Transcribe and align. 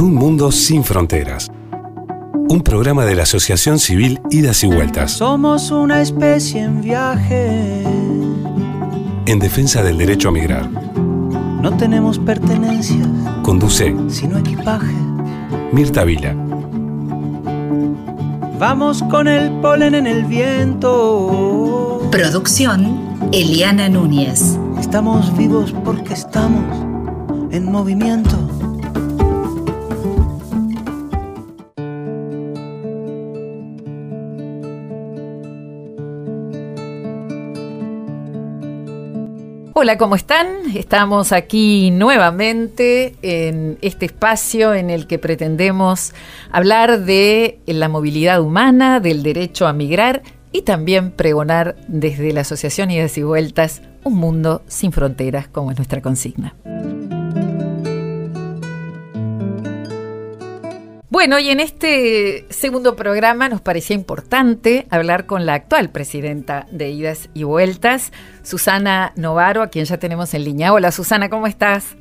por 0.00 0.06
un 0.06 0.14
mundo 0.14 0.50
sin 0.50 0.82
fronteras. 0.82 1.50
Un 2.48 2.62
programa 2.62 3.04
de 3.04 3.14
la 3.14 3.24
Asociación 3.24 3.78
Civil 3.78 4.18
Idas 4.30 4.64
y 4.64 4.66
Vueltas. 4.66 5.10
Somos 5.10 5.70
una 5.70 6.00
especie 6.00 6.62
en 6.62 6.80
viaje. 6.80 7.82
En 9.26 9.38
defensa 9.38 9.82
del 9.82 9.98
derecho 9.98 10.30
a 10.30 10.32
migrar. 10.32 10.70
No 10.70 11.76
tenemos 11.76 12.18
pertenencias. 12.18 13.06
Conduce. 13.42 13.94
Sino 14.08 14.38
equipaje. 14.38 14.94
Mirta 15.70 16.04
Vila. 16.04 16.34
Vamos 18.58 19.02
con 19.02 19.28
el 19.28 19.50
polen 19.60 19.94
en 19.94 20.06
el 20.06 20.24
viento. 20.24 22.08
Producción 22.10 23.18
Eliana 23.32 23.90
Núñez. 23.90 24.58
Estamos 24.78 25.36
vivos 25.36 25.74
porque 25.84 26.14
estamos 26.14 26.64
en 27.52 27.70
movimiento. 27.70 28.59
Hola, 39.82 39.96
¿cómo 39.96 40.14
están? 40.14 40.76
Estamos 40.76 41.32
aquí 41.32 41.90
nuevamente 41.90 43.14
en 43.22 43.78
este 43.80 44.04
espacio 44.04 44.74
en 44.74 44.90
el 44.90 45.06
que 45.06 45.18
pretendemos 45.18 46.12
hablar 46.52 47.06
de 47.06 47.60
la 47.64 47.88
movilidad 47.88 48.42
humana, 48.42 49.00
del 49.00 49.22
derecho 49.22 49.66
a 49.66 49.72
migrar 49.72 50.20
y 50.52 50.62
también 50.62 51.12
pregonar 51.12 51.76
desde 51.88 52.34
la 52.34 52.42
Asociación 52.42 52.90
Idas 52.90 53.16
y 53.16 53.22
Vueltas 53.22 53.80
un 54.04 54.16
mundo 54.16 54.60
sin 54.66 54.92
fronteras, 54.92 55.48
como 55.48 55.70
es 55.70 55.78
nuestra 55.78 56.02
consigna. 56.02 56.54
Bueno, 61.20 61.38
y 61.38 61.50
en 61.50 61.60
este 61.60 62.46
segundo 62.48 62.96
programa 62.96 63.50
nos 63.50 63.60
parecía 63.60 63.94
importante 63.94 64.86
hablar 64.88 65.26
con 65.26 65.44
la 65.44 65.52
actual 65.52 65.90
presidenta 65.90 66.66
de 66.70 66.88
Idas 66.88 67.28
y 67.34 67.42
Vueltas, 67.42 68.10
Susana 68.42 69.12
Novaro, 69.16 69.60
a 69.60 69.66
quien 69.68 69.84
ya 69.84 69.98
tenemos 69.98 70.32
en 70.32 70.44
línea. 70.44 70.72
Hola 70.72 70.90
Susana, 70.92 71.28
¿cómo 71.28 71.46
estás? 71.46 71.94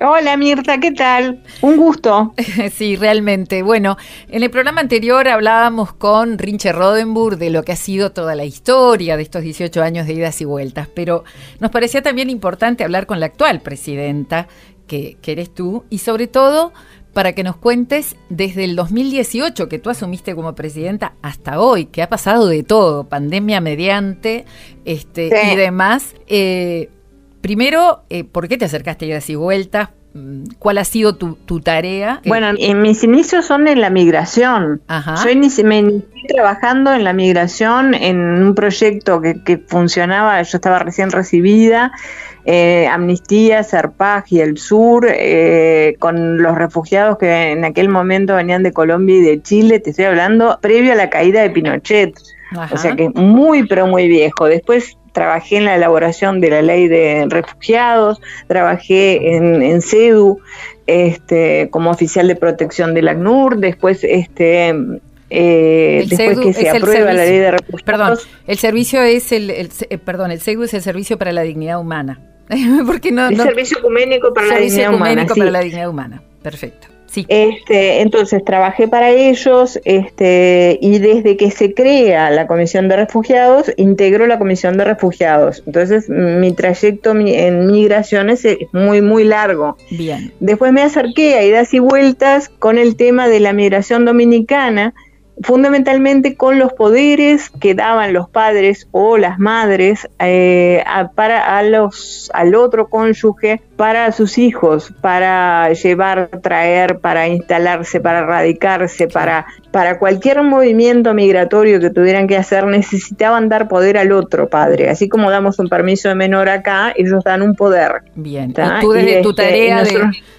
Hola 0.00 0.38
Mirta, 0.38 0.80
¿qué 0.80 0.92
tal? 0.92 1.42
Un 1.60 1.76
gusto. 1.76 2.32
sí, 2.72 2.96
realmente. 2.96 3.62
Bueno, 3.62 3.98
en 4.28 4.42
el 4.42 4.48
programa 4.48 4.80
anterior 4.80 5.28
hablábamos 5.28 5.92
con 5.92 6.38
Rinche 6.38 6.72
Rodenburg 6.72 7.36
de 7.36 7.50
lo 7.50 7.64
que 7.64 7.72
ha 7.72 7.76
sido 7.76 8.12
toda 8.12 8.34
la 8.34 8.46
historia 8.46 9.18
de 9.18 9.24
estos 9.24 9.42
18 9.42 9.82
años 9.82 10.06
de 10.06 10.14
idas 10.14 10.40
y 10.40 10.46
vueltas, 10.46 10.88
pero 10.88 11.24
nos 11.60 11.70
parecía 11.70 12.00
también 12.00 12.30
importante 12.30 12.82
hablar 12.82 13.04
con 13.04 13.20
la 13.20 13.26
actual 13.26 13.60
presidenta, 13.60 14.48
que, 14.86 15.18
que 15.20 15.32
eres 15.32 15.54
tú, 15.54 15.84
y 15.90 15.98
sobre 15.98 16.26
todo 16.26 16.72
para 17.12 17.32
que 17.34 17.42
nos 17.42 17.56
cuentes 17.56 18.16
desde 18.28 18.64
el 18.64 18.76
2018 18.76 19.68
que 19.68 19.78
tú 19.78 19.90
asumiste 19.90 20.34
como 20.34 20.54
presidenta 20.54 21.14
hasta 21.22 21.60
hoy, 21.60 21.86
que 21.86 22.02
ha 22.02 22.08
pasado 22.08 22.46
de 22.46 22.62
todo, 22.62 23.04
pandemia 23.04 23.60
mediante 23.60 24.44
este, 24.84 25.30
y 25.52 25.56
demás. 25.56 26.14
Eh, 26.26 26.90
primero, 27.40 28.02
eh, 28.08 28.24
¿por 28.24 28.48
qué 28.48 28.56
te 28.56 28.64
acercaste 28.64 29.04
a 29.04 29.08
idas 29.08 29.30
y 29.30 29.34
vueltas? 29.34 29.90
Mm, 30.14 30.44
¿Cuál 30.58 30.78
ha 30.78 30.84
sido 30.84 31.16
tu, 31.16 31.60
tarea? 31.60 32.20
Bueno, 32.24 32.52
en 32.58 32.82
mis 32.82 33.04
inicios 33.04 33.46
son 33.46 33.68
en 33.68 33.80
la 33.80 33.90
migración. 33.90 34.82
Yo 35.22 35.30
inicié, 35.30 35.64
me 35.64 35.78
inicié 35.78 36.08
trabajando 36.28 36.92
en 36.92 37.04
la 37.04 37.12
migración 37.12 37.94
en 37.94 38.18
un 38.18 38.54
proyecto 38.54 39.20
que, 39.20 39.42
que 39.42 39.58
funcionaba, 39.58 40.40
yo 40.42 40.56
estaba 40.56 40.78
recién 40.78 41.10
recibida 41.10 41.92
eh, 42.44 42.88
Amnistía, 42.90 43.62
Serpag 43.62 44.24
y 44.28 44.40
el 44.40 44.58
Sur, 44.58 45.06
eh, 45.08 45.96
con 45.98 46.42
los 46.42 46.56
refugiados 46.56 47.18
que 47.18 47.52
en 47.52 47.64
aquel 47.64 47.88
momento 47.88 48.34
venían 48.34 48.62
de 48.62 48.72
Colombia 48.72 49.16
y 49.16 49.22
de 49.22 49.42
Chile, 49.42 49.78
te 49.78 49.90
estoy 49.90 50.06
hablando, 50.06 50.58
previo 50.60 50.92
a 50.92 50.96
la 50.96 51.10
caída 51.10 51.42
de 51.42 51.50
Pinochet. 51.50 52.14
O 52.70 52.76
sea 52.76 52.94
que 52.94 53.08
muy, 53.08 53.66
pero 53.66 53.86
muy 53.86 54.08
viejo. 54.08 54.44
Después 54.46 54.98
trabajé 55.12 55.58
en 55.58 55.66
la 55.66 55.76
elaboración 55.76 56.40
de 56.40 56.50
la 56.50 56.62
ley 56.62 56.88
de 56.88 57.26
refugiados, 57.28 58.20
trabajé 58.46 59.36
en, 59.36 59.62
en 59.62 59.80
CEDU 59.80 60.40
este, 60.86 61.68
como 61.70 61.90
oficial 61.90 62.28
de 62.28 62.36
protección 62.36 62.94
del 62.94 63.08
ACNUR, 63.08 63.58
después 63.58 64.04
este, 64.04 64.74
eh, 65.30 66.06
después 66.08 66.38
que 66.40 66.52
se 66.52 66.68
aprueba 66.68 67.12
la 67.12 67.24
ley 67.24 67.38
de 67.38 67.50
refugiados. 67.52 67.82
Perdón, 67.84 68.18
el 68.46 68.58
servicio 68.58 69.02
es 69.02 69.32
el, 69.32 69.50
el, 69.50 69.70
eh, 69.88 69.98
perdón, 69.98 70.30
el 70.30 70.40
CEDU 70.40 70.64
es 70.64 70.74
el 70.74 70.82
servicio 70.82 71.18
para 71.18 71.32
la 71.32 71.42
dignidad 71.42 71.80
humana. 71.80 72.20
Porque 72.86 73.12
no, 73.12 73.28
el 73.28 73.36
servicio 73.36 73.78
ecuménico 73.78 74.32
para 74.32 74.46
la 74.46 74.58
dignidad 74.58 74.94
humana. 74.94 75.26
para 75.26 75.50
la 75.50 75.60
dignidad 75.60 75.88
humana. 75.88 76.22
Perfecto. 76.42 76.88
Sí. 77.06 77.26
Este, 77.28 78.00
entonces 78.00 78.42
trabajé 78.42 78.88
para 78.88 79.10
ellos 79.10 79.78
este, 79.84 80.78
y 80.80 80.98
desde 80.98 81.36
que 81.36 81.50
se 81.50 81.74
crea 81.74 82.30
la 82.30 82.46
Comisión 82.46 82.88
de 82.88 82.96
Refugiados, 82.96 83.70
integro 83.76 84.26
la 84.26 84.38
Comisión 84.38 84.78
de 84.78 84.84
Refugiados. 84.84 85.62
Entonces 85.66 86.08
mi 86.08 86.52
trayecto 86.52 87.10
en 87.10 87.66
migraciones 87.66 88.46
es 88.46 88.56
muy, 88.72 89.02
muy 89.02 89.24
largo. 89.24 89.76
Bien. 89.90 90.32
Después 90.40 90.72
me 90.72 90.80
acerqué 90.80 91.34
a 91.34 91.44
idas 91.44 91.74
y 91.74 91.80
vueltas 91.80 92.48
con 92.48 92.78
el 92.78 92.96
tema 92.96 93.28
de 93.28 93.40
la 93.40 93.52
migración 93.52 94.06
dominicana 94.06 94.94
fundamentalmente 95.40 96.36
con 96.36 96.58
los 96.58 96.72
poderes 96.72 97.50
que 97.50 97.74
daban 97.74 98.12
los 98.12 98.28
padres 98.28 98.88
o 98.92 99.16
las 99.16 99.38
madres 99.38 100.08
eh, 100.18 100.84
para 101.14 101.58
a 101.58 101.62
los, 101.62 102.30
al 102.34 102.54
otro 102.54 102.88
cónyuge 102.88 103.60
para 103.82 104.12
sus 104.12 104.38
hijos, 104.38 104.92
para 105.00 105.72
llevar, 105.72 106.30
traer, 106.40 107.00
para 107.00 107.26
instalarse, 107.26 107.98
para 107.98 108.24
radicarse, 108.24 109.08
para, 109.08 109.44
para 109.72 109.98
cualquier 109.98 110.40
movimiento 110.44 111.12
migratorio 111.14 111.80
que 111.80 111.90
tuvieran 111.90 112.28
que 112.28 112.36
hacer, 112.36 112.64
necesitaban 112.64 113.48
dar 113.48 113.66
poder 113.66 113.98
al 113.98 114.12
otro 114.12 114.48
padre. 114.48 114.88
Así 114.88 115.08
como 115.08 115.32
damos 115.32 115.58
un 115.58 115.68
permiso 115.68 116.08
de 116.08 116.14
menor 116.14 116.48
acá, 116.48 116.92
ellos 116.94 117.24
dan 117.24 117.42
un 117.42 117.56
poder. 117.56 118.02
Bien, 118.14 118.54
tú 118.80 118.92
desde 118.92 119.20
tu 119.20 119.30
este, 119.30 119.42
tarea 119.42 119.82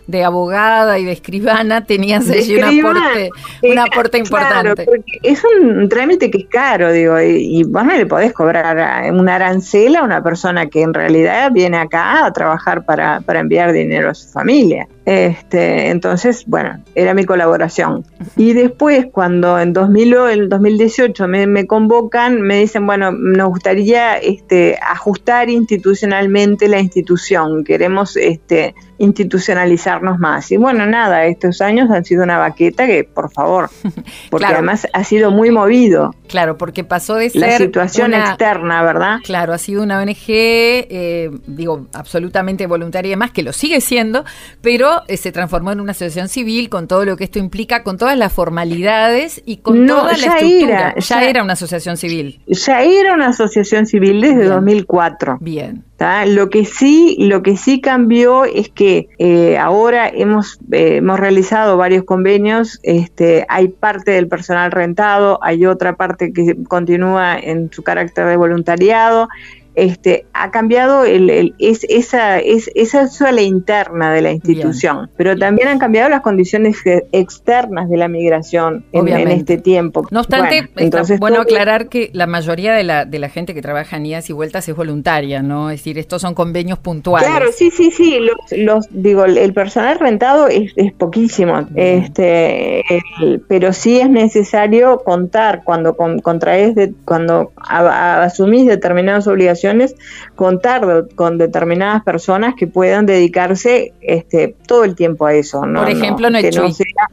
de, 0.08 0.24
abogada 0.24 0.98
y 0.98 1.04
de 1.04 1.12
escribana 1.12 1.84
tenías 1.84 2.30
allí 2.30 2.56
un 2.56 2.64
aporte, 2.64 3.30
un 3.62 3.80
aporte 3.80 4.18
importante. 4.20 4.86
es 5.22 5.42
un 5.44 5.90
trámite 5.90 6.31
que 6.31 6.38
es 6.38 6.48
caro, 6.48 6.94
digo, 6.94 7.20
y, 7.20 7.60
y 7.60 7.64
vos 7.66 7.84
no 7.84 7.94
le 7.94 8.06
podés 8.06 8.31
cobrar 8.31 9.12
una 9.14 9.36
arancel 9.36 9.98
a 9.98 10.04
una 10.04 10.24
persona 10.24 10.68
que 10.68 10.81
en 10.81 10.94
realidad 10.94 11.52
viene 11.52 11.75
acá 11.78 12.25
a 12.25 12.31
trabajar 12.31 12.86
para 12.86 13.20
para 13.33 13.33
enviar 13.40 13.72
dinero 13.74 14.10
a 14.10 14.14
su 14.14 14.30
familia. 14.30 14.88
Este, 15.06 15.90
entonces, 15.90 16.46
bueno, 16.48 16.84
era 16.96 17.14
mi 17.14 17.26
colaboración. 17.26 18.06
Y 18.38 18.54
después, 18.54 19.08
cuando 19.12 19.60
en 19.60 19.74
2000, 19.74 20.14
el 20.32 20.50
2018 20.50 21.28
me, 21.28 21.46
me, 21.48 21.68
convocan, 21.68 22.42
me 22.42 22.60
dicen, 22.60 22.86
bueno, 22.86 23.12
nos 23.12 23.50
gustaría 23.50 24.18
este, 24.18 24.78
ajustar 24.82 25.50
institucionalmente 25.50 26.68
la 26.68 26.80
institución, 26.80 27.64
queremos 27.64 28.16
este, 28.16 28.76
institucionalizarnos 29.03 30.18
más. 30.18 30.52
Y 30.52 30.58
bueno, 30.58 30.86
nada, 30.86 31.25
estos 31.25 31.62
años 31.62 31.91
han 31.91 32.06
sido 32.06 32.24
una 32.24 32.38
baqueta 32.38 32.88
que, 32.88 33.03
por 33.03 33.30
favor, 33.31 33.69
porque 34.31 34.46
además 34.46 34.88
ha 34.94 35.03
sido 35.03 35.30
muy 35.30 35.52
movido. 35.52 36.16
Claro, 36.28 36.58
porque 36.58 36.84
pasó 36.84 37.16
de 37.16 37.30
ser... 37.30 37.42
La 37.42 37.58
situación 37.58 38.13
externa, 38.13 38.81
¿verdad? 38.81 39.18
Claro, 39.24 39.53
ha 39.53 39.58
sido 39.58 39.84
una 39.84 40.00
ONG, 40.00 40.25
eh, 40.28 41.30
digo, 41.46 41.88
absolutamente 41.94 42.66
voluntaria 42.66 43.09
y 43.09 43.12
demás, 43.12 43.31
que 43.31 43.44
lo 43.44 43.52
sigue 43.52 43.81
siendo, 43.81 44.24
pero 44.62 45.02
eh, 45.08 45.18
se 45.18 45.31
transformó 45.31 45.72
en 45.72 45.81
una 45.81 45.92
asociación 45.92 46.30
civil 46.30 46.69
con 46.69 46.88
todo 46.88 47.06
lo 47.06 47.18
que 47.18 47.25
esto 47.25 47.40
implica, 47.40 47.84
con 47.84 47.97
todas 47.97 48.18
las 48.18 48.31
formalidades 48.31 49.42
y 49.46 49.58
con 49.58 49.86
toda 49.86 50.13
la 50.18 50.28
estructura. 50.28 50.96
ya, 50.97 51.24
era 51.24 51.44
una 51.44 51.53
asociación 51.53 51.97
civil. 51.97 52.42
Ya 52.47 52.81
era 52.81 53.13
una 53.13 53.28
asociación 53.28 53.86
civil 53.86 54.22
desde 54.22 54.46
2004. 54.46 55.38
Bien. 55.42 55.84
Lo 56.25 56.50
que 56.50 56.66
sí, 56.66 57.16
lo 57.19 57.41
que 57.44 57.56
sí 57.56 57.80
cambió 57.80 58.46
es 58.46 58.69
que 58.69 59.09
eh, 59.19 59.58
ahora 59.58 60.10
hemos 60.10 60.60
eh, 60.72 60.98
hemos 60.98 61.19
realizado 61.19 61.78
varios 61.78 62.04
convenios. 62.04 62.80
Este, 62.83 63.45
hay 63.48 63.69
parte 63.69 64.12
del 64.12 64.28
personal 64.28 64.72
rentado, 64.72 65.39
hay 65.42 65.66
otra 65.66 65.95
parte 65.95 66.33
que 66.33 66.57
continúa 66.68 67.38
en 67.39 67.72
su 67.72 67.83
carácter 67.83 68.28
de 68.28 68.36
voluntariado 68.36 69.30
este, 69.75 70.25
ha 70.34 70.52
cambiado 70.52 71.04
el, 71.04 71.54
es, 71.58 71.86
esa, 71.90 72.40
es, 72.40 72.70
esa 72.75 73.08
suela 73.08 73.42
interna 73.42 74.14
de 74.14 74.22
la 74.22 74.31
institución, 74.31 75.10
pero 75.18 75.36
también 75.38 75.68
han 75.68 75.80
cambiado 75.80 76.10
las 76.10 76.22
condiciones 76.22 76.78
externas 77.12 77.90
de 77.90 77.98
la 77.98 78.08
migración 78.08 78.86
en, 78.92 79.08
este 79.08 79.58
tiempo. 79.58 80.08
No 80.12 80.22
obstante, 80.22 80.70
bueno, 80.75 80.98
es 81.00 81.20
bueno 81.20 81.42
aclarar 81.42 81.90
que 81.90 82.10
la 82.14 82.28
mayoría 82.28 82.74
de 82.74 82.84
la, 82.84 83.06
de 83.06 83.20
la 83.20 83.30
gente 83.30 83.54
que 83.54 83.62
trabaja 83.62 83.98
en 83.98 84.06
idas 84.06 84.30
y 84.30 84.34
vueltas 84.34 84.68
es 84.70 84.75
voluntaria, 84.75 85.42
¿no? 85.42 85.70
Es 85.70 85.80
decir, 85.80 85.98
estos 85.98 86.22
son 86.22 86.36
convenios 86.36 86.80
puntuales. 86.80 87.28
Claro, 87.28 87.48
sí, 87.52 87.72
sí, 87.72 87.92
sí. 87.92 88.19
Los, 88.52 88.88
digo, 88.92 89.26
el 89.26 89.54
personal 89.54 90.00
rentado 90.00 90.48
es, 90.48 90.74
poquísimo, 90.98 91.68
este, 91.76 92.84
pero 93.48 93.74
sí 93.74 94.00
es 94.00 94.10
necesario 94.10 95.00
contar 95.00 95.64
cuando 95.64 95.96
contraes, 95.96 96.76
de, 96.76 96.94
cuando 97.06 97.52
asumís 97.58 98.68
determinadas 98.68 99.28
obligaciones 99.28 99.62
situaciones, 99.63 99.95
contar 100.35 101.06
con 101.15 101.38
determinadas 101.38 102.03
personas 102.03 102.56
que 102.56 102.68
puedan 102.68 103.06
dedicarse 103.06 103.94
este, 104.01 104.56
todo 104.68 104.83
el 104.83 104.95
tiempo 104.95 105.25
a 105.25 105.33
eso. 105.33 105.65
¿no? 105.65 105.81
Por 105.81 105.89
ejemplo, 105.89 106.30
no, 106.30 106.38
el 106.38 106.50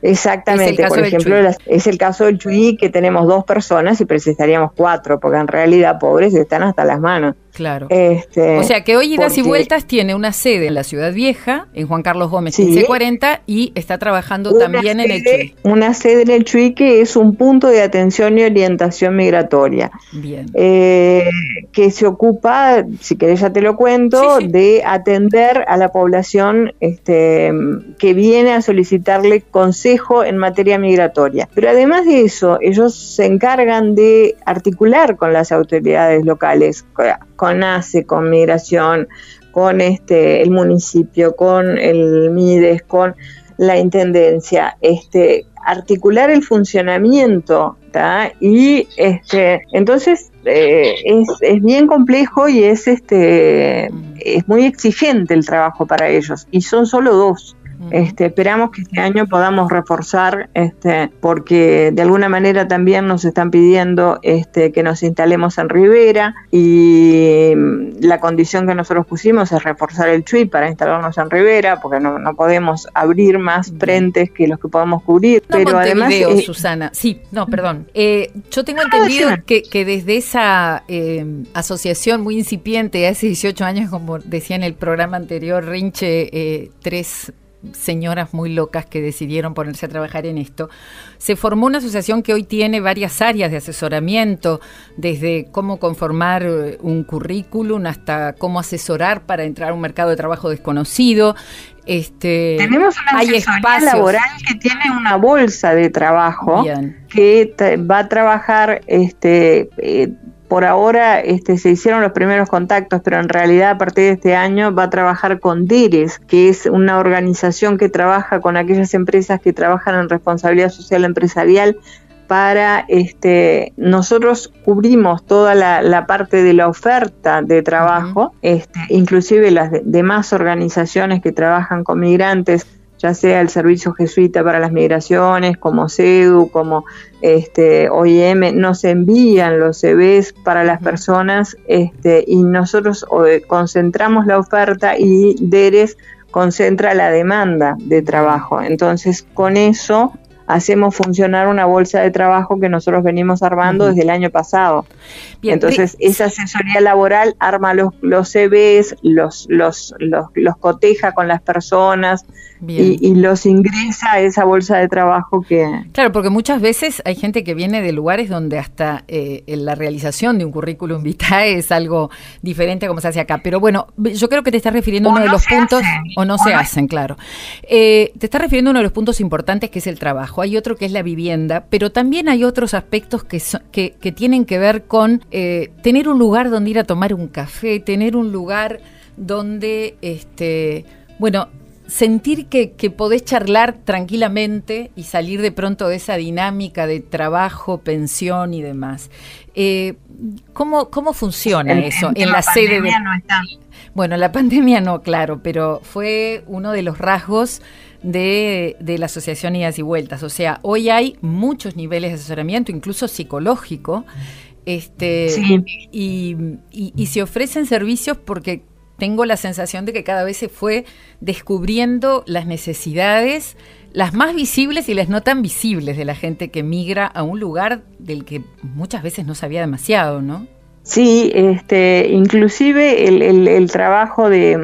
exactamente, 0.03 0.87
por 0.87 0.99
ejemplo, 1.01 1.37
es 1.67 1.87
el 1.87 1.99
caso 1.99 2.25
del 2.25 2.39
Chuy 2.39 2.77
que 2.77 2.89
tenemos 2.89 3.27
dos 3.27 3.45
personas 3.45 4.01
y 4.01 4.05
precisaríamos 4.05 4.73
cuatro, 4.75 5.21
porque 5.21 5.39
en 5.39 5.49
realidad 5.49 5.99
pobres 5.99 6.35
están 6.35 6.63
hasta 6.63 6.85
las 6.85 7.01
manos. 7.01 7.35
Claro. 7.53 7.89
Este, 7.91 8.59
o 8.59 8.63
sea 8.63 8.85
que 8.85 8.97
hoy 8.97 9.15
Idas 9.15 9.37
y 9.37 9.43
Vueltas 9.43 9.85
tiene 9.85 10.15
una 10.15 10.33
sede 10.33 10.69
en 10.69 10.75
la 10.75 10.85
Ciudad 10.85 11.13
Vieja, 11.13 11.67
en 11.75 11.89
Juan 11.89 12.03
Carlos 12.03 12.31
Gómez 12.31 12.55
sí, 12.55 12.63
1540, 12.63 13.43
y 13.47 13.73
está 13.75 13.99
trabajando 13.99 14.57
también 14.57 15.01
en 15.01 15.11
el 15.11 15.25
Chuy. 15.25 15.55
Una 15.65 15.93
sede 15.95 16.23
en 16.23 16.31
el 16.31 16.45
Chuy 16.45 16.75
que 16.75 17.01
es 17.01 17.17
un 17.17 17.35
punto 17.35 17.67
de 17.67 17.83
atención 17.83 18.39
y 18.39 18.45
orientación 18.45 19.17
migratoria. 19.17 19.91
Bien. 20.13 20.47
Eh, 20.55 21.29
que 21.73 21.91
se 21.91 22.07
ocupa, 22.07 22.85
si 23.01 23.17
querés 23.21 23.41
ya 23.41 23.53
te 23.53 23.61
lo 23.61 23.77
cuento, 23.77 24.39
de 24.43 24.83
atender 24.85 25.65
a 25.69 25.77
la 25.77 25.91
población 25.91 26.73
este, 26.81 27.53
que 27.99 28.15
viene 28.15 28.55
a 28.55 28.63
solicitarle 28.63 29.43
consejo 29.43 30.25
en 30.25 30.39
materia 30.39 30.79
migratoria. 30.79 31.47
Pero 31.55 31.69
además 31.69 32.07
de 32.07 32.23
eso, 32.23 32.59
ellos 32.63 32.95
se 32.95 33.27
encargan 33.27 33.95
de 33.95 34.37
articular 34.47 35.17
con 35.17 35.35
las 35.35 35.53
autoridades 35.53 36.25
locales, 36.25 36.87
con 37.37 37.63
ACE, 37.63 38.07
con 38.07 38.31
migración, 38.31 39.07
con 39.53 39.83
este, 39.83 40.43
el 40.43 40.51
municipio, 40.51 41.37
con 41.37 41.77
el 41.77 42.31
MIDES, 42.31 42.83
con 42.85 43.15
la 43.59 43.77
intendencia, 43.77 44.79
este, 44.81 45.45
articular 45.63 46.31
el 46.31 46.43
funcionamiento 46.43 47.77
y 48.41 48.89
este 48.97 49.63
entonces 49.73 50.31
eh, 50.45 50.95
es, 51.05 51.29
es, 51.41 51.63
bien 51.63 51.87
complejo 51.87 52.49
y 52.49 52.63
es 52.63 52.87
este 52.87 53.91
es 54.21 54.47
muy 54.49 54.65
exigente 54.65 55.35
el 55.35 55.45
trabajo 55.45 55.87
para 55.87 56.09
ellos. 56.09 56.47
Y 56.51 56.63
son 56.63 56.87
solo 56.87 57.15
dos 57.15 57.57
este, 57.91 58.27
esperamos 58.27 58.71
que 58.71 58.83
este 58.83 59.01
año 59.01 59.27
podamos 59.27 59.71
reforzar, 59.71 60.51
este, 60.55 61.11
porque 61.21 61.91
de 61.93 62.03
alguna 62.03 62.29
manera 62.29 62.69
también 62.69 63.07
nos 63.07 63.25
están 63.25 63.51
pidiendo 63.51 64.19
este, 64.23 64.73
que 64.73 64.83
nos 64.83 65.03
instalemos 65.03 65.57
en 65.59 65.69
Rivera 65.69 66.35
y 66.51 67.53
mm, 67.57 68.01
la 68.01 68.21
condición 68.21 68.67
que 68.67 68.75
nosotros 68.75 69.07
pusimos 69.07 69.51
es 69.53 69.63
reforzar 69.63 70.09
el 70.09 70.25
CHUI 70.25 70.47
para 70.47 70.69
instalarnos 70.69 71.17
en 71.19 71.31
Rivera, 71.31 71.81
porque 71.81 72.01
no, 72.01 72.19
podemos 72.35 72.89
abrir 72.95 73.39
más 73.39 73.73
frentes 73.79 74.31
que 74.31 74.47
los 74.47 74.59
que 74.61 74.69
podemos 74.69 75.03
cubrir. 75.03 75.43
No 75.49 75.59
pero 75.59 75.79
además, 75.79 76.13
eh, 76.13 76.43
Susana. 76.43 76.91
Sí, 76.93 77.23
no, 77.33 77.47
perdón. 77.47 77.89
Eh, 77.95 78.31
yo 78.51 78.65
tengo 78.65 78.83
entendido 78.83 79.31
que, 79.47 79.63
que, 79.63 79.85
desde 79.85 80.17
esa 80.17 80.85
eh, 80.89 81.45
asociación 81.55 82.23
muy 82.23 82.39
incipiente, 82.39 83.07
hace 83.09 83.27
18 83.27 83.65
años, 83.65 83.91
como 83.91 84.19
decía 84.19 84.57
en 84.57 84.63
el 84.63 84.75
programa 84.75 85.17
anterior, 85.17 85.65
Rinche, 85.65 86.71
tres 86.83 87.33
señoras 87.73 88.33
muy 88.33 88.53
locas 88.53 88.87
que 88.87 89.01
decidieron 89.01 89.55
ponerse 89.55 89.87
a 89.87 89.89
trabajar 89.89 90.27
en 90.27 90.39
esto, 90.39 90.71
se 91.19 91.37
formó 91.37 91.67
una 91.67 91.79
asociación 91.79 92.23
que 92.23 92.33
hoy 92.33 92.45
tiene 92.45 92.81
varias 92.81 93.21
áreas 93.21 93.51
de 93.51 93.59
asesoramiento, 93.59 94.61
desde 94.97 95.49
cómo 95.53 95.79
conformar 95.79 96.43
eh, 96.43 96.79
un 96.81 97.05
currículum 97.05 97.87
hasta 97.87 98.35
cómo 98.35 98.61
asesorar 98.61 99.23
para 99.23 99.45
entrar 99.45 99.71
a 99.71 99.75
un 99.75 99.81
mercado 99.81 100.11
de 100.11 100.17
trabajo 100.17 100.49
desconocido. 100.49 101.37
Este, 101.87 102.57
Tenemos 102.59 102.95
una 103.01 103.21
asesoría 103.21 103.81
laboral 103.81 104.23
que 104.47 104.55
tiene 104.57 104.91
una 104.97 105.17
bolsa 105.17 105.75
de 105.75 105.91
trabajo 105.91 106.65
que 107.09 107.55
va 107.79 107.99
a 107.99 108.09
trabajar 108.09 108.83
este, 108.87 109.71
eh, 109.79 110.13
por 110.51 110.65
ahora 110.65 111.21
este, 111.21 111.59
se 111.59 111.71
hicieron 111.71 112.03
los 112.03 112.11
primeros 112.11 112.49
contactos, 112.49 113.01
pero 113.05 113.21
en 113.21 113.29
realidad 113.29 113.71
a 113.71 113.79
partir 113.79 114.05
de 114.07 114.11
este 114.11 114.35
año 114.35 114.75
va 114.75 114.83
a 114.83 114.91
trabajar 114.91 115.39
con 115.39 115.69
DIRES, 115.69 116.19
que 116.19 116.49
es 116.49 116.67
una 116.67 116.99
organización 116.99 117.79
que 117.79 117.89
trabaja 117.89 118.41
con 118.41 118.57
aquellas 118.57 118.93
empresas 118.95 119.41
que 119.41 119.53
trabajan 119.53 119.95
en 119.95 120.09
responsabilidad 120.09 120.71
social 120.71 121.05
empresarial 121.05 121.79
para 122.27 122.85
este 122.89 123.73
nosotros 123.77 124.53
cubrimos 124.65 125.25
toda 125.25 125.55
la, 125.55 126.07
parte 126.07 126.43
de 126.43 126.53
la 126.53 126.67
oferta 126.67 127.43
de 127.43 127.63
trabajo, 127.63 128.33
este, 128.43 128.81
inclusive 128.89 129.53
las 129.53 129.71
demás 129.85 130.33
organizaciones 130.33 131.23
que 131.23 131.31
trabajan 131.31 131.85
con 131.85 132.01
migrantes 132.01 132.67
ya 133.01 133.15
sea 133.15 133.41
el 133.41 133.49
Servicio 133.49 133.95
Jesuita 133.95 134.45
para 134.45 134.59
las 134.59 134.73
Migraciones, 134.73 135.57
como 135.57 135.89
CEDU, 135.89 136.51
como 136.51 136.85
este, 137.23 137.89
OIM, 137.89 138.55
nos 138.55 138.85
envían 138.85 139.59
los 139.59 139.81
CVs 139.81 140.35
para 140.45 140.65
las 140.65 140.83
personas 140.83 141.57
este, 141.67 142.25
y 142.27 142.43
nosotros 142.43 143.07
concentramos 143.47 144.27
la 144.27 144.39
oferta 144.39 144.99
y 144.99 145.35
DERES 145.41 145.97
concentra 146.31 146.95
la 146.95 147.11
demanda 147.11 147.77
de 147.79 148.03
trabajo. 148.03 148.61
Entonces, 148.61 149.27
con 149.35 149.57
eso 149.57 150.13
hacemos 150.55 150.95
funcionar 150.95 151.49
una 151.49 151.65
bolsa 151.67 152.01
de 152.01 152.11
trabajo 152.11 152.59
que 152.59 152.69
nosotros 152.69 153.03
venimos 153.03 153.43
armando 153.43 153.87
desde 153.87 154.03
el 154.03 154.11
año 154.11 154.31
pasado. 154.31 154.87
Entonces, 155.43 155.97
esa 156.01 156.27
asesoría 156.27 156.81
laboral 156.81 157.37
arma 157.39 157.75
los, 157.75 157.95
los 158.01 158.29
CVs, 158.31 158.97
los, 159.03 159.47
los, 159.49 159.95
los, 159.99 160.27
los 160.35 160.57
coteja 160.57 161.13
con 161.13 161.29
las 161.29 161.41
personas, 161.41 162.25
y, 162.67 163.15
los 163.15 163.47
ingresa 163.47 164.13
a 164.13 164.21
esa 164.21 164.45
bolsa 164.45 164.77
de 164.77 164.89
trabajo 164.89 165.43
que... 165.43 165.67
Claro, 165.93 166.13
porque 166.13 166.29
muchas 166.29 166.61
veces 166.61 167.01
hay 167.05 167.15
gente 167.15 167.43
que 167.43 167.55
viene 167.55 167.81
de 167.81 167.93
lugares 167.93 168.29
donde 168.29 168.59
hasta 168.59 169.05
eh, 169.09 169.43
la 169.47 169.75
realización 169.75 170.39
de 170.39 170.45
un 170.45 170.53
currículum 170.53 171.03
vitae 171.03 171.57
es 171.57 171.73
algo 171.73 172.11
diferente 172.43 172.85
a 172.85 172.89
como 172.89 173.01
se 173.01 173.09
hace 173.09 173.21
acá. 173.21 173.41
Pero 173.43 173.61
bueno, 173.61 173.87
yo 173.97 174.29
creo 174.29 174.43
que 174.43 174.51
te 174.51 174.59
estás 174.59 174.75
refiriendo 174.75 175.09
a 175.09 175.13
uno 175.13 175.23
de 175.23 175.29
los 175.29 175.47
puntos, 175.47 175.83
o 176.17 176.25
no 176.25 176.37
se 176.37 176.53
hacen, 176.53 176.87
claro. 176.87 177.17
Eh, 177.63 178.13
te 178.19 178.27
estás 178.27 178.43
refiriendo 178.43 178.71
a 178.71 178.73
uno 178.73 178.81
de 178.81 178.85
los 178.85 178.93
puntos 178.93 179.21
importantes 179.21 179.71
que 179.71 179.79
es 179.79 179.87
el 179.87 179.99
trabajo. 179.99 180.40
Hay 180.43 180.57
otro 180.57 180.77
que 180.77 180.87
es 180.87 180.93
la 180.93 181.03
vivienda, 181.03 181.67
pero 181.71 181.91
también 181.91 182.29
hay 182.29 182.45
otros 182.45 182.75
aspectos 182.75 183.25
que, 183.25 183.43
que, 183.73 183.93
que, 183.93 184.13
tienen 184.13 184.45
que 184.45 184.59
ver 184.59 184.85
con 184.85 185.25
eh, 185.31 185.71
tener 185.83 186.09
un 186.09 186.19
lugar 186.19 186.51
donde 186.51 186.71
ir 186.71 186.79
a 186.79 186.85
tomar 186.85 187.15
un 187.15 187.29
café, 187.29 187.81
tener 187.81 188.17
un 188.17 188.33
lugar 188.33 188.81
donde, 189.17 189.97
este, 190.03 190.85
bueno, 191.19 191.49
sentir 191.87 192.47
que, 192.47 192.73
que, 192.73 192.91
podés 192.91 193.25
charlar 193.25 193.79
tranquilamente 193.85 194.91
y 194.95 195.03
salir 195.03 195.43
de 195.43 195.53
pronto 195.53 195.89
de 195.89 195.97
esa 195.97 196.17
dinámica 196.17 196.87
de 196.87 197.01
trabajo, 197.01 197.79
pensión 197.79 198.55
y 198.55 198.63
demás. 198.63 199.11
Eh, 199.55 199.95
¿cómo, 200.53 200.91
¿Cómo 200.91 201.13
funciona 201.13 201.79
eso 201.81 202.13
en, 202.15 202.31
la, 202.31 202.43
sede 202.43 202.81
de... 202.81 202.91
No 202.91 203.15
está. 203.17 203.43
Bueno, 203.95 204.17
la 204.17 204.33
pandemia 204.33 204.81
no, 204.81 205.03
claro, 205.03 205.41
pero 205.43 205.81
fue 205.83 206.45
uno 206.47 206.73
de 206.73 206.83
los 206.83 206.99
rasgos 206.99 207.61
de, 208.03 208.77
de, 208.81 208.99
la 208.99 209.07
Asociación 209.07 209.57
Idas 209.57 209.79
y 209.79 209.83
Vueltas. 209.83 210.23
O 210.23 210.29
sea, 210.29 210.59
hoy 210.63 210.91
hay 210.91 211.17
muchos 211.21 211.77
niveles 211.77 212.11
de 212.13 212.15
asesoramiento, 212.17 212.73
incluso 212.73 213.09
psicológico, 213.09 214.05
este, 214.67 215.29
y, 215.93 216.37
y, 216.71 216.93
y, 216.95 217.07
se 217.07 217.23
ofrecen 217.23 217.67
servicios 217.67 218.17
porque 218.17 218.63
tengo 218.99 219.25
la 219.25 219.37
sensación 219.37 219.87
de 219.87 219.93
que 219.93 220.05
cada 220.05 220.25
vez 220.25 220.37
se 220.37 220.49
fue 220.49 220.85
descubriendo 221.21 222.23
las 222.27 222.47
necesidades, 222.47 223.57
las 223.93 224.13
más 224.13 224.35
visibles 224.35 224.89
y 224.89 224.95
las 224.95 225.09
no 225.09 225.23
tan 225.23 225.43
visibles 225.43 225.97
de 225.97 226.05
la 226.05 226.15
gente 226.15 226.51
que 226.51 226.63
migra 226.63 227.07
a 227.07 227.23
un 227.23 227.41
lugar 227.41 227.83
del 227.99 228.25
que 228.25 228.43
muchas 228.63 229.03
veces 229.03 229.27
no 229.27 229.35
sabía 229.35 229.61
demasiado, 229.61 230.21
¿no? 230.21 230.47
Sí, 230.83 231.31
este, 231.35 232.09
inclusive 232.11 233.07
el, 233.07 233.71
trabajo 233.71 234.29
de 234.29 234.59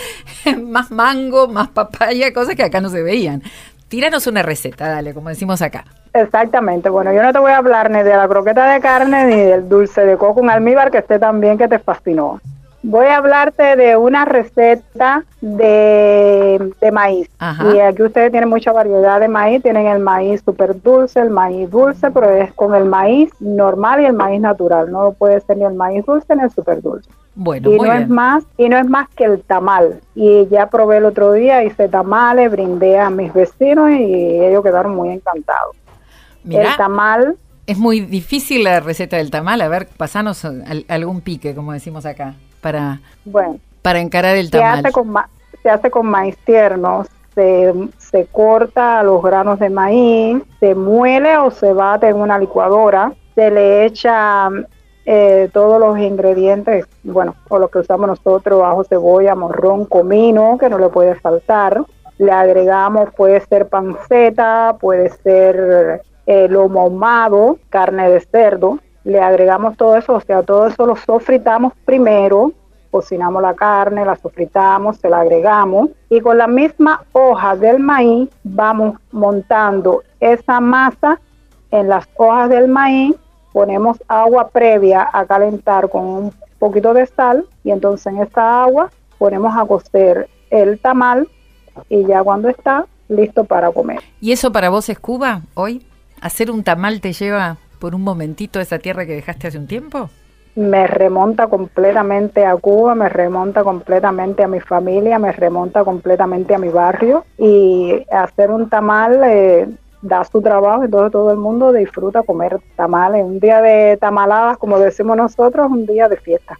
más 0.62 0.90
mango, 0.90 1.48
más 1.48 1.68
papaya, 1.68 2.32
cosas 2.32 2.56
que 2.56 2.62
acá 2.62 2.80
no 2.80 2.90
se 2.90 3.02
veían. 3.02 3.42
Tíranos 3.88 4.26
una 4.26 4.42
receta, 4.42 4.88
dale, 4.88 5.14
como 5.14 5.28
decimos 5.28 5.62
acá. 5.62 5.84
Exactamente. 6.12 6.88
Bueno, 6.88 7.12
yo 7.12 7.22
no 7.22 7.32
te 7.32 7.38
voy 7.38 7.52
a 7.52 7.58
hablar 7.58 7.90
ni 7.90 8.02
de 8.02 8.16
la 8.16 8.26
croqueta 8.26 8.72
de 8.72 8.80
carne 8.80 9.26
ni 9.26 9.36
del 9.36 9.68
dulce 9.68 10.04
de 10.04 10.16
coco 10.16 10.42
en 10.42 10.50
almíbar 10.50 10.90
que 10.90 10.98
esté 10.98 11.18
también 11.18 11.56
que 11.56 11.68
te 11.68 11.78
fascinó. 11.78 12.40
Voy 12.88 13.06
a 13.06 13.16
hablarte 13.16 13.74
de 13.74 13.96
una 13.96 14.24
receta 14.24 15.24
de, 15.40 16.72
maíz. 16.92 17.28
Y 17.74 17.80
aquí 17.80 18.02
ustedes 18.04 18.30
tienen 18.30 18.48
mucha 18.48 18.70
variedad 18.70 19.18
de 19.18 19.26
maíz. 19.26 19.60
Tienen 19.60 19.88
el 19.88 19.98
maíz 19.98 20.40
súper 20.44 20.80
dulce, 20.80 21.18
el 21.18 21.30
maíz 21.30 21.68
dulce, 21.68 22.12
pero 22.12 22.30
es 22.30 22.52
con 22.52 22.76
el 22.76 22.84
maíz 22.84 23.32
normal 23.40 24.02
y 24.02 24.04
el 24.04 24.12
maíz 24.12 24.40
natural. 24.40 24.92
No 24.92 25.10
puede 25.10 25.40
ser 25.40 25.56
ni 25.56 25.64
el 25.64 25.74
maíz 25.74 26.06
dulce 26.06 26.36
ni 26.36 26.44
el 26.44 26.50
súper 26.52 26.80
dulce. 26.80 27.10
Bueno, 27.34 27.72
y 27.72 27.76
no 27.76 27.92
es 27.92 28.08
más 28.08 28.44
y 28.56 28.68
no 28.68 28.78
es 28.78 28.88
más 28.88 29.08
que 29.16 29.24
el 29.24 29.42
tamal. 29.42 30.00
Y 30.14 30.46
ya 30.46 30.70
probé 30.70 30.98
el 30.98 31.06
otro 31.06 31.32
día, 31.32 31.64
hice 31.64 31.88
tamales, 31.88 32.52
brindé 32.52 33.00
a 33.00 33.10
mis 33.10 33.34
vecinos 33.34 33.90
y 33.90 34.44
ellos 34.44 34.62
quedaron 34.62 34.94
muy 34.94 35.08
encantados. 35.08 35.74
el 36.48 36.68
tamal 36.76 37.36
es 37.66 37.78
muy 37.78 37.98
difícil 37.98 38.62
la 38.62 38.78
receta 38.78 39.16
del 39.16 39.32
tamal. 39.32 39.60
A 39.60 39.66
ver, 39.66 39.88
pasanos 39.88 40.46
algún 40.86 41.20
pique, 41.20 41.52
como 41.52 41.72
decimos 41.72 42.06
acá 42.06 42.36
para, 42.60 43.00
bueno, 43.24 43.58
para 43.82 44.00
encarar 44.00 44.36
el 44.36 44.50
tamal? 44.50 44.82
Se 44.82 44.88
hace 44.88 44.92
con, 44.92 45.14
se 45.62 45.70
hace 45.70 45.90
con 45.90 46.06
maíz 46.06 46.36
tierno, 46.44 47.06
se, 47.34 47.72
se 47.98 48.26
corta 48.26 49.02
los 49.02 49.22
granos 49.22 49.58
de 49.58 49.70
maíz, 49.70 50.42
se 50.60 50.74
muele 50.74 51.36
o 51.38 51.50
se 51.50 51.72
bate 51.72 52.08
en 52.08 52.16
una 52.16 52.38
licuadora, 52.38 53.12
se 53.34 53.50
le 53.50 53.84
echa 53.84 54.48
eh, 55.08 55.48
todos 55.52 55.78
los 55.78 55.98
ingredientes, 55.98 56.86
bueno, 57.04 57.36
o 57.48 57.60
lo 57.60 57.68
que 57.68 57.78
usamos 57.78 58.08
nosotros, 58.08 58.62
ajo, 58.64 58.82
cebolla, 58.82 59.36
morrón, 59.36 59.84
comino, 59.84 60.58
que 60.58 60.68
no 60.68 60.78
le 60.78 60.88
puede 60.88 61.14
faltar. 61.14 61.80
Le 62.18 62.32
agregamos, 62.32 63.10
puede 63.14 63.40
ser 63.40 63.68
panceta, 63.68 64.76
puede 64.80 65.10
ser 65.10 66.02
eh, 66.26 66.48
lomo 66.48 66.80
ahumado, 66.80 67.58
carne 67.68 68.10
de 68.10 68.20
cerdo, 68.20 68.80
le 69.06 69.20
agregamos 69.20 69.76
todo 69.76 69.96
eso, 69.96 70.14
o 70.14 70.20
sea, 70.20 70.42
todo 70.42 70.66
eso 70.66 70.84
lo 70.84 70.96
sofritamos 70.96 71.72
primero, 71.84 72.52
cocinamos 72.90 73.40
la 73.40 73.54
carne, 73.54 74.04
la 74.04 74.16
sofritamos, 74.16 74.96
se 74.96 75.08
la 75.08 75.20
agregamos 75.20 75.90
y 76.10 76.20
con 76.20 76.36
la 76.38 76.48
misma 76.48 77.04
hoja 77.12 77.54
del 77.54 77.78
maíz 77.78 78.28
vamos 78.42 78.98
montando 79.12 80.02
esa 80.18 80.58
masa 80.58 81.20
en 81.70 81.88
las 81.88 82.08
hojas 82.16 82.48
del 82.48 82.66
maíz, 82.66 83.14
ponemos 83.52 83.96
agua 84.08 84.48
previa 84.48 85.08
a 85.12 85.24
calentar 85.24 85.88
con 85.88 86.04
un 86.04 86.32
poquito 86.58 86.92
de 86.92 87.06
sal 87.06 87.46
y 87.62 87.70
entonces 87.70 88.12
en 88.12 88.20
esta 88.20 88.64
agua 88.64 88.90
ponemos 89.18 89.56
a 89.56 89.64
cocer 89.66 90.28
el 90.50 90.80
tamal 90.80 91.28
y 91.88 92.04
ya 92.06 92.24
cuando 92.24 92.48
está 92.48 92.86
listo 93.08 93.44
para 93.44 93.70
comer. 93.70 94.00
¿Y 94.20 94.32
eso 94.32 94.50
para 94.50 94.68
vos 94.68 94.88
es 94.88 94.98
Cuba 94.98 95.42
hoy? 95.54 95.86
¿Hacer 96.20 96.50
un 96.50 96.64
tamal 96.64 97.00
te 97.00 97.12
lleva 97.12 97.58
por 97.78 97.94
un 97.94 98.02
momentito 98.02 98.60
esa 98.60 98.78
tierra 98.78 99.06
que 99.06 99.14
dejaste 99.14 99.48
hace 99.48 99.58
un 99.58 99.66
tiempo? 99.66 100.10
Me 100.56 100.86
remonta 100.86 101.48
completamente 101.48 102.46
a 102.46 102.56
Cuba, 102.56 102.94
me 102.94 103.10
remonta 103.10 103.62
completamente 103.62 104.42
a 104.42 104.48
mi 104.48 104.60
familia, 104.60 105.18
me 105.18 105.32
remonta 105.32 105.84
completamente 105.84 106.54
a 106.54 106.58
mi 106.58 106.70
barrio 106.70 107.26
y 107.36 108.06
hacer 108.10 108.50
un 108.50 108.70
tamal 108.70 109.20
eh, 109.26 109.68
da 110.00 110.24
su 110.24 110.40
trabajo, 110.40 110.84
entonces 110.84 111.12
todo 111.12 111.30
el 111.30 111.36
mundo 111.36 111.72
disfruta 111.72 112.22
comer 112.22 112.58
tamales. 112.74 113.22
Un 113.22 113.38
día 113.38 113.60
de 113.60 113.98
tamaladas, 113.98 114.56
como 114.56 114.78
decimos 114.78 115.16
nosotros, 115.16 115.70
un 115.70 115.84
día 115.84 116.08
de 116.08 116.16
fiesta. 116.16 116.58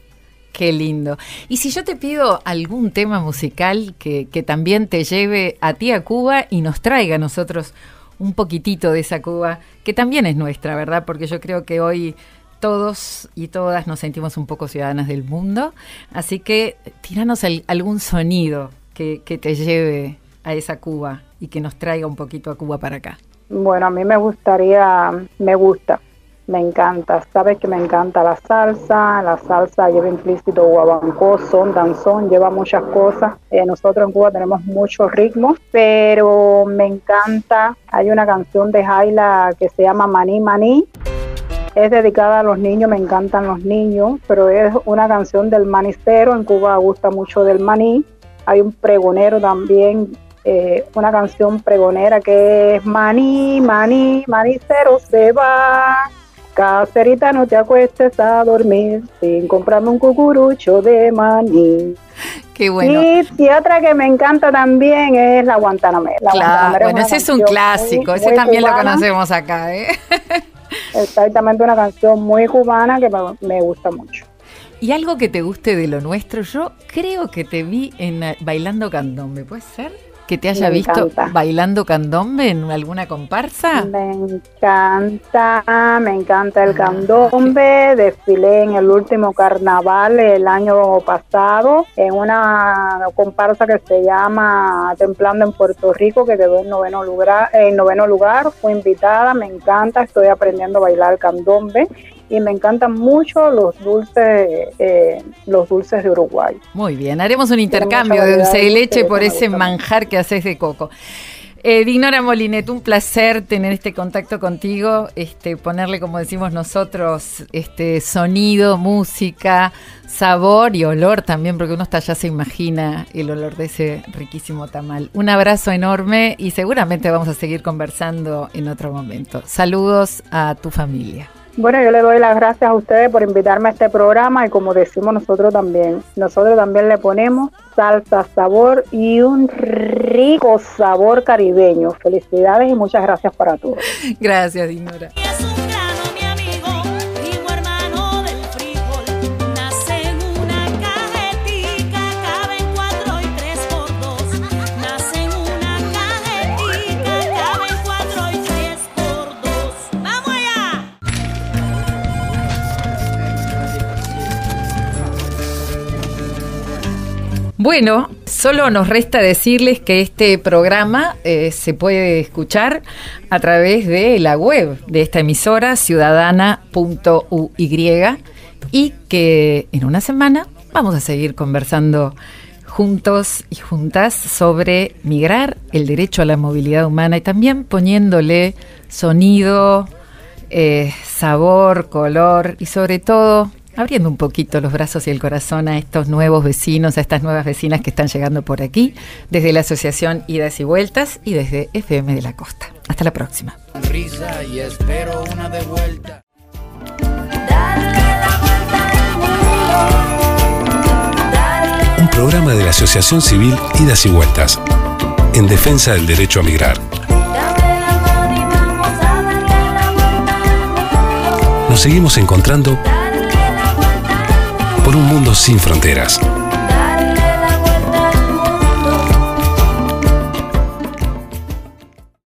Qué 0.52 0.72
lindo. 0.72 1.18
Y 1.48 1.58
si 1.58 1.70
yo 1.70 1.84
te 1.84 1.96
pido 1.96 2.40
algún 2.44 2.90
tema 2.90 3.20
musical 3.20 3.94
que, 3.98 4.26
que 4.28 4.42
también 4.42 4.88
te 4.88 5.04
lleve 5.04 5.58
a 5.60 5.74
ti 5.74 5.92
a 5.92 6.02
Cuba 6.02 6.46
y 6.48 6.62
nos 6.62 6.80
traiga 6.80 7.16
a 7.16 7.18
nosotros 7.18 7.74
un 8.18 8.32
poquitito 8.32 8.92
de 8.92 9.00
esa 9.00 9.22
Cuba, 9.22 9.60
que 9.84 9.92
también 9.92 10.26
es 10.26 10.36
nuestra, 10.36 10.74
¿verdad? 10.74 11.04
Porque 11.04 11.26
yo 11.26 11.40
creo 11.40 11.64
que 11.64 11.80
hoy 11.80 12.14
todos 12.60 13.28
y 13.34 13.48
todas 13.48 13.86
nos 13.86 14.00
sentimos 14.00 14.36
un 14.36 14.46
poco 14.46 14.68
ciudadanas 14.68 15.08
del 15.08 15.24
mundo. 15.24 15.74
Así 16.12 16.40
que 16.40 16.76
tiranos 17.00 17.44
algún 17.66 18.00
sonido 18.00 18.70
que, 18.94 19.22
que 19.24 19.38
te 19.38 19.54
lleve 19.54 20.18
a 20.44 20.54
esa 20.54 20.78
Cuba 20.78 21.22
y 21.40 21.48
que 21.48 21.60
nos 21.60 21.76
traiga 21.76 22.06
un 22.06 22.16
poquito 22.16 22.50
a 22.50 22.56
Cuba 22.56 22.78
para 22.78 22.96
acá. 22.96 23.18
Bueno, 23.48 23.86
a 23.86 23.90
mí 23.90 24.04
me 24.04 24.16
gustaría, 24.16 25.12
me 25.38 25.54
gusta 25.54 26.00
me 26.46 26.60
encanta, 26.60 27.22
sabes 27.32 27.58
que 27.58 27.66
me 27.66 27.76
encanta 27.76 28.22
la 28.22 28.36
salsa, 28.36 29.22
la 29.22 29.36
salsa 29.36 29.90
lleva 29.90 30.08
implícito 30.08 30.64
guabancó, 30.64 31.38
son, 31.38 31.74
danzón, 31.74 32.30
lleva 32.30 32.50
muchas 32.50 32.82
cosas. 32.84 33.34
Eh, 33.50 33.64
nosotros 33.66 34.06
en 34.06 34.12
Cuba 34.12 34.30
tenemos 34.30 34.64
muchos 34.64 35.10
ritmos, 35.12 35.58
pero 35.72 36.64
me 36.66 36.86
encanta, 36.86 37.76
hay 37.88 38.10
una 38.10 38.26
canción 38.26 38.70
de 38.70 38.84
Jaila 38.84 39.54
que 39.58 39.68
se 39.70 39.82
llama 39.82 40.06
Maní 40.06 40.40
Maní. 40.40 40.86
Es 41.74 41.90
dedicada 41.90 42.40
a 42.40 42.42
los 42.42 42.58
niños, 42.58 42.88
me 42.88 42.96
encantan 42.96 43.46
los 43.46 43.64
niños, 43.64 44.20
pero 44.26 44.48
es 44.48 44.72
una 44.86 45.08
canción 45.08 45.50
del 45.50 45.66
manicero. 45.66 46.34
En 46.34 46.44
Cuba 46.44 46.76
gusta 46.76 47.10
mucho 47.10 47.44
del 47.44 47.60
maní. 47.60 48.02
Hay 48.46 48.62
un 48.62 48.72
pregonero 48.72 49.40
también 49.40 50.16
eh, 50.48 50.86
una 50.94 51.10
canción 51.10 51.60
pregonera 51.60 52.20
que 52.20 52.76
es 52.76 52.86
Maní, 52.86 53.60
Maní, 53.60 54.22
Manicero 54.28 55.00
se 55.00 55.32
va. 55.32 56.08
Caserita, 56.56 57.32
no 57.32 57.46
te 57.46 57.54
acuestes 57.54 58.18
a 58.18 58.42
dormir 58.42 59.02
sin 59.20 59.46
comprarme 59.46 59.90
un 59.90 59.98
cucurucho 59.98 60.80
de 60.80 61.12
maní. 61.12 61.94
Qué 62.54 62.70
bueno. 62.70 63.02
Y, 63.02 63.48
otra 63.50 63.78
que 63.82 63.92
me 63.92 64.06
encanta 64.06 64.50
también 64.50 65.14
es 65.16 65.44
la 65.44 65.56
Guantanamera. 65.56 66.30
claro, 66.32 66.86
bueno, 66.86 67.00
ese 67.00 67.16
es 67.16 67.28
un 67.28 67.42
clásico, 67.42 68.14
ese 68.14 68.32
también 68.32 68.62
lo 68.62 68.72
conocemos 68.72 69.30
acá. 69.30 69.76
¿eh? 69.76 69.88
Exactamente, 70.94 71.62
una 71.62 71.76
canción 71.76 72.22
muy 72.22 72.46
cubana 72.46 72.98
que 73.00 73.10
me, 73.42 73.60
gusta 73.60 73.90
mucho. 73.90 74.24
¿Y 74.80 74.92
algo 74.92 75.18
que 75.18 75.28
te 75.28 75.42
guste 75.42 75.76
de 75.76 75.88
lo 75.88 76.00
nuestro? 76.00 76.40
Yo 76.40 76.72
creo 76.86 77.30
que 77.30 77.44
te 77.44 77.64
vi 77.64 77.92
en 77.98 78.34
Bailando 78.40 78.90
Candombe, 78.90 79.44
¿puede 79.44 79.60
ser? 79.60 80.05
Que 80.26 80.38
te 80.38 80.48
haya 80.48 80.70
visto 80.70 81.10
bailando 81.32 81.84
candombe 81.84 82.50
en 82.50 82.70
alguna 82.70 83.06
comparsa? 83.06 83.84
Me 83.84 84.12
encanta, 84.12 85.62
me 86.00 86.14
encanta 86.14 86.64
el 86.64 86.70
ah, 86.70 86.74
candombe. 86.74 87.94
Desfilé 87.96 88.62
en 88.62 88.74
el 88.74 88.90
último 88.90 89.32
carnaval 89.32 90.18
el 90.18 90.46
año 90.48 91.00
pasado 91.00 91.86
en 91.96 92.12
una 92.12 93.00
comparsa 93.14 93.66
que 93.66 93.80
se 93.86 94.02
llama 94.02 94.94
Templando 94.98 95.44
en 95.44 95.52
Puerto 95.52 95.92
Rico, 95.92 96.24
que 96.24 96.36
quedó 96.36 96.60
en 96.60 96.68
noveno 96.68 97.04
lugar. 97.04 97.50
En 97.52 97.76
noveno 97.76 98.06
lugar, 98.06 98.50
fui 98.50 98.72
invitada, 98.72 99.34
me 99.34 99.46
encanta, 99.46 100.02
estoy 100.02 100.26
aprendiendo 100.26 100.78
a 100.78 100.82
bailar 100.82 101.18
candombe 101.18 101.88
y 102.28 102.40
me 102.40 102.50
encantan 102.50 102.94
mucho 102.94 103.50
los 103.50 103.78
dulces, 103.80 104.68
eh, 104.78 105.22
los 105.46 105.68
dulces 105.68 106.02
de 106.02 106.10
Uruguay. 106.10 106.56
Muy 106.74 106.96
bien, 106.96 107.20
haremos 107.20 107.50
un 107.50 107.60
intercambio 107.60 108.22
de 108.22 108.36
dulce 108.38 108.58
de 108.58 108.70
leche 108.70 109.04
por 109.04 109.22
ese 109.22 109.48
manjar 109.48 110.08
que 110.08 110.18
haces 110.18 110.44
de 110.44 110.58
coco. 110.58 110.90
Eh, 111.68 111.84
Dignora 111.84 112.22
Molinet, 112.22 112.68
un 112.68 112.80
placer 112.80 113.42
tener 113.42 113.72
este 113.72 113.92
contacto 113.92 114.38
contigo, 114.38 115.08
este, 115.16 115.56
ponerle, 115.56 115.98
como 115.98 116.18
decimos 116.18 116.52
nosotros, 116.52 117.44
este 117.50 118.00
sonido, 118.00 118.78
música, 118.78 119.72
sabor 120.06 120.76
y 120.76 120.84
olor 120.84 121.22
también, 121.22 121.58
porque 121.58 121.74
uno 121.74 121.82
está 121.82 121.98
ya 121.98 122.14
se 122.14 122.28
imagina 122.28 123.08
el 123.14 123.32
olor 123.32 123.56
de 123.56 123.64
ese 123.64 124.04
riquísimo 124.12 124.68
tamal. 124.68 125.10
Un 125.12 125.28
abrazo 125.28 125.72
enorme 125.72 126.36
y 126.38 126.52
seguramente 126.52 127.10
vamos 127.10 127.26
a 127.26 127.34
seguir 127.34 127.62
conversando 127.62 128.48
en 128.54 128.68
otro 128.68 128.92
momento. 128.92 129.42
Saludos 129.44 130.22
a 130.30 130.54
tu 130.54 130.70
familia. 130.70 131.28
Bueno, 131.56 131.82
yo 131.82 131.90
le 131.90 132.00
doy 132.00 132.18
las 132.18 132.36
gracias 132.36 132.68
a 132.68 132.74
ustedes 132.74 133.10
por 133.10 133.22
invitarme 133.22 133.70
a 133.70 133.72
este 133.72 133.88
programa 133.88 134.46
y 134.46 134.50
como 134.50 134.74
decimos 134.74 135.14
nosotros 135.14 135.52
también, 135.52 136.02
nosotros 136.14 136.54
también 136.54 136.88
le 136.88 136.98
ponemos 136.98 137.50
salsa, 137.74 138.26
sabor 138.34 138.84
y 138.92 139.22
un 139.22 139.48
rico 139.48 140.58
sabor 140.58 141.24
caribeño. 141.24 141.92
Felicidades 141.92 142.70
y 142.70 142.74
muchas 142.74 143.02
gracias 143.02 143.34
para 143.34 143.56
todos. 143.56 143.78
Gracias, 144.20 144.68
Dinora. 144.68 145.10
Bueno, 167.58 168.10
solo 168.26 168.68
nos 168.68 168.90
resta 168.90 169.18
decirles 169.18 169.80
que 169.80 170.02
este 170.02 170.36
programa 170.36 171.16
eh, 171.24 171.50
se 171.52 171.72
puede 171.72 172.20
escuchar 172.20 172.82
a 173.30 173.40
través 173.40 173.86
de 173.86 174.18
la 174.18 174.36
web 174.36 174.78
de 174.86 175.00
esta 175.00 175.20
emisora, 175.20 175.74
ciudadana.uy, 175.76 177.56
y 178.72 178.92
que 179.08 179.68
en 179.72 179.86
una 179.86 180.02
semana 180.02 180.46
vamos 180.74 180.94
a 180.94 181.00
seguir 181.00 181.34
conversando 181.34 182.14
juntos 182.66 183.44
y 183.48 183.56
juntas 183.56 184.12
sobre 184.12 184.94
migrar, 185.02 185.56
el 185.72 185.86
derecho 185.86 186.20
a 186.20 186.26
la 186.26 186.36
movilidad 186.36 186.84
humana 186.84 187.16
y 187.16 187.22
también 187.22 187.64
poniéndole 187.64 188.54
sonido, 188.88 189.88
eh, 190.50 190.92
sabor, 191.04 191.88
color 191.88 192.56
y 192.58 192.66
sobre 192.66 192.98
todo 192.98 193.50
abriendo 193.76 194.08
un 194.08 194.16
poquito 194.16 194.60
los 194.60 194.72
brazos 194.72 195.06
y 195.06 195.10
el 195.10 195.20
corazón 195.20 195.68
a 195.68 195.78
estos 195.78 196.08
nuevos 196.08 196.42
vecinos, 196.42 196.98
a 196.98 197.00
estas 197.00 197.22
nuevas 197.22 197.44
vecinas 197.44 197.82
que 197.82 197.90
están 197.90 198.08
llegando 198.08 198.42
por 198.42 198.62
aquí, 198.62 198.94
desde 199.30 199.52
la 199.52 199.60
Asociación 199.60 200.24
Idas 200.26 200.58
y 200.60 200.64
Vueltas 200.64 201.20
y 201.24 201.34
desde 201.34 201.68
FM 201.72 202.14
de 202.14 202.22
la 202.22 202.34
Costa. 202.34 202.72
Hasta 202.88 203.04
la 203.04 203.12
próxima. 203.12 203.56
Un 211.98 212.08
programa 212.10 212.54
de 212.54 212.64
la 212.64 212.70
Asociación 212.70 213.20
Civil 213.20 213.54
Idas 213.80 214.06
y 214.06 214.10
Vueltas, 214.10 214.58
en 215.34 215.46
defensa 215.46 215.92
del 215.92 216.06
derecho 216.06 216.40
a 216.40 216.42
migrar. 216.42 216.78
Nos 221.68 221.80
seguimos 221.80 222.16
encontrando 222.16 222.78
por 224.86 224.94
un 224.94 225.04
mundo 225.08 225.34
sin 225.34 225.58
fronteras. 225.58 226.20